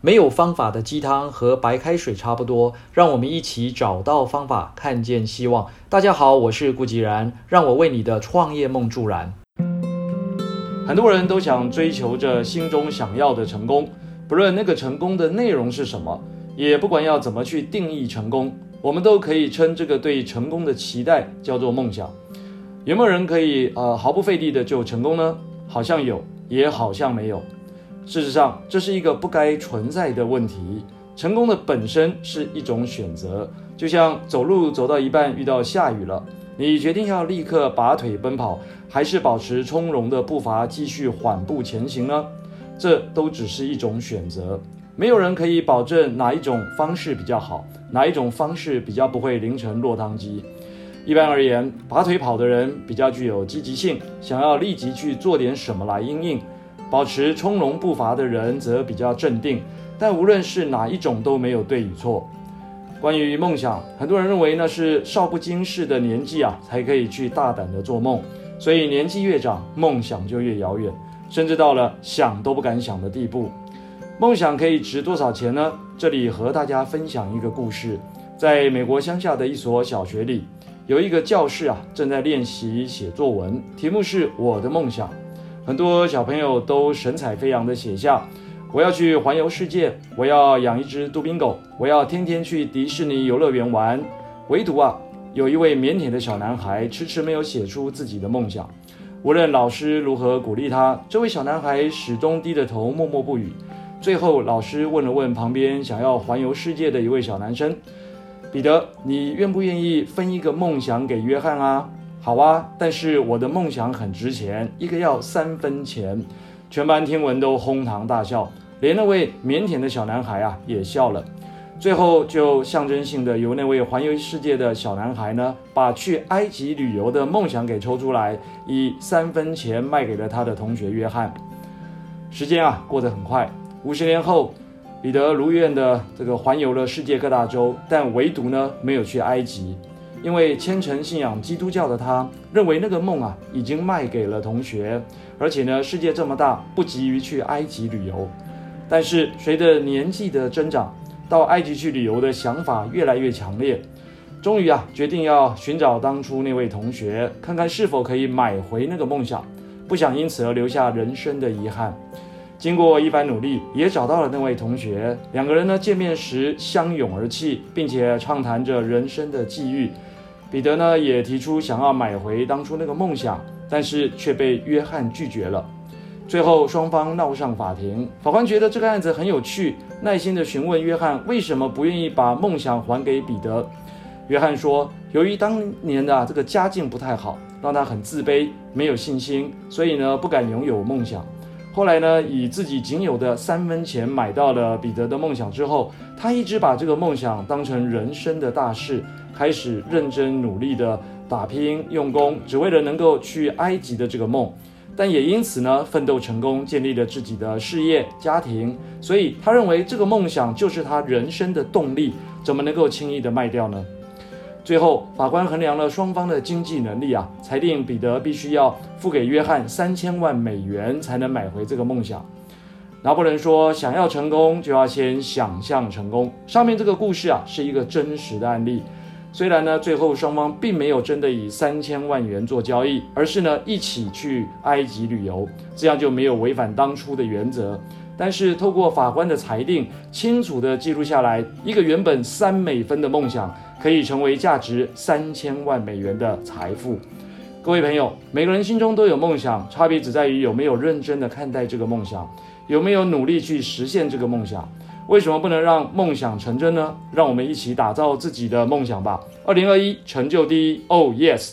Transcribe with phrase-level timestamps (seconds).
[0.00, 5.66] 没有方法的鸡汤和白开水差不多，让我们一起找到方法，看见希望。
[5.88, 9.34] 大家好，我是顾吉然，让我为你的创业梦助燃。
[10.86, 13.88] 很多人都想追求着心中想要的成功，
[14.28, 16.22] 不论那个成功的内容是什么，
[16.56, 22.08] 也不管要怎么去定义成功，我们都可以称这个对成功的期待叫做梦想。
[22.84, 25.36] 有没有人可以呃毫不费力的就成功呢？
[25.66, 27.42] 好像有，也好像没有。
[28.08, 30.82] 事实上，这是一个不该存在的问题。
[31.14, 33.46] 成功的本身是一种选择，
[33.76, 36.24] 就像走路走到一半遇到下雨了，
[36.56, 42.24] 你决定要立刻拔腿奔跑，还是保持从容的步伐继续缓步前行呢？
[42.78, 44.58] 这都只是一种选择。
[44.96, 50.42] 没有人可以保证哪一种方式比较好，哪一种方式比较不会淋成落汤鸡。
[51.04, 56.40] 一般而言，拔腿跑的人比较具有积极性，想要立即去做点什么来应应。
[56.90, 59.62] 保持从容步伐的人则比较镇定，
[59.98, 62.28] 但无论是哪一种都没有对与错。
[63.00, 68.20] 关于梦想，很多人认为那是少不经事的年纪啊，才可以去大胆的做梦，
[68.58, 70.92] 所以年纪越长，梦想就越遥远，
[71.30, 73.50] 甚至到了想都不敢想的地步。
[74.18, 75.72] 梦想可以值多少钱呢？
[75.96, 77.98] 这里和大家分享一个故事，
[78.36, 80.44] 在美国乡下的一所小学里，
[80.86, 85.08] 有一个教室啊，正在练习写作文，题目是我的梦想。
[85.68, 88.26] 很多小朋友都神采飞扬地写下
[88.72, 94.02] ：“我要去环游世界，我要养一只杜宾狗，我要天天去迪士尼游乐园玩。”
[94.48, 94.96] 唯独啊，
[95.34, 98.66] 有一位腼腆的小男孩迟迟没有写出自己的梦想。
[99.22, 103.52] 无论老师如何鼓励他，这位小男孩始终低着头，默默不语。
[104.00, 107.76] 最后，老师问了问旁边想要环游世界的一位小男生
[108.50, 111.90] ：“彼得，你愿不愿意分一个梦想给约翰啊？”
[112.28, 116.22] 好啊，但是我的梦想很值钱，一个要三分钱。
[116.68, 121.24] 全班听闻都哄堂大笑，连那位腼腆的小男孩啊也笑了。
[121.80, 131.32] 最后就象征性的由那位环游世界的小男孩呢，把去埃及旅游的梦想给抽出来，以三分钱卖给了他的同学约翰。
[132.30, 133.50] 时间啊过得很快，
[133.84, 134.52] 五十年后，
[135.00, 139.78] 彼得如愿的这个环游了世界各大洲，但唯独呢没有去埃及。
[140.22, 145.00] 因为虔诚信仰基督教的他，认为那个梦啊已经卖给了同学，
[145.38, 148.28] 而且呢，世界这么大，不急于去埃及旅游。
[148.88, 150.94] 但是随着年纪的增长，
[151.28, 153.80] 到埃及去旅游的想法越来越强烈，
[154.42, 159.44] 终于啊，决定要寻找当初那位同学，看看是否可以买回那个梦想，
[159.86, 161.96] 不想因此而留下人生的遗憾。
[162.58, 165.16] 经过一番努力，也找到了那位同学。
[165.32, 169.88] 两个人呢见面时相拥而泣，并且畅谈着人生的际遇。
[170.50, 173.38] 彼得呢也提出想要买回当初那个梦想，
[173.68, 175.64] 但是却被约翰拒绝了。
[176.26, 183.66] 最后双方闹上法庭，法官觉得这个案子很有趣，耐心地询问约翰为什么不愿意把梦想还给彼得。
[184.28, 191.24] 约翰说，由于当年的这个家境不太好，让他很自卑，没有信心，所以呢不敢拥有梦想。
[191.72, 200.98] 后来呢，以自己仅有的三分钱买到了彼得的梦想之后，他一直把这个梦想当成人生的大事，开始认真努力的
[201.28, 204.52] 打拼用功，只为了能够去埃及的这个梦。
[204.96, 208.76] 但也因此呢，奋斗成功，建立了自己的事业家庭。
[209.00, 212.12] 所以他认为这个梦想就是他人生的动力，
[212.42, 213.84] 怎么能够轻易的卖掉呢？
[214.68, 222.22] 最后，法官衡量了双方的经济能力啊，裁定彼得必须要付给约翰三千万美元才能买回这个梦想。
[223.00, 228.82] 拿破仑说：“想要成功，就要先想象成功。”上面这个故事啊，是一个真实的案例。
[229.32, 237.80] 虽然呢，最后双方并没有真的以三千万元做交易，而是呢一起去埃及旅游，这样就没有违反当初的原则。
[238.18, 246.98] 但是透过法官的裁定，清楚地记录下来，一个原本三美分的梦想，可以成为价值三千万美元的财富。
[247.62, 252.28] 各位朋友，每个人心中都有梦想，差别只在于有没有认真地看待这个梦想，
[252.66, 254.68] 有没有努力去实现这个梦想。
[255.06, 256.94] 为什么不能让梦想成真呢？
[257.12, 259.18] 让我们一起打造自己的梦想吧！
[259.46, 261.52] 二零二一，成就第一，Oh yes！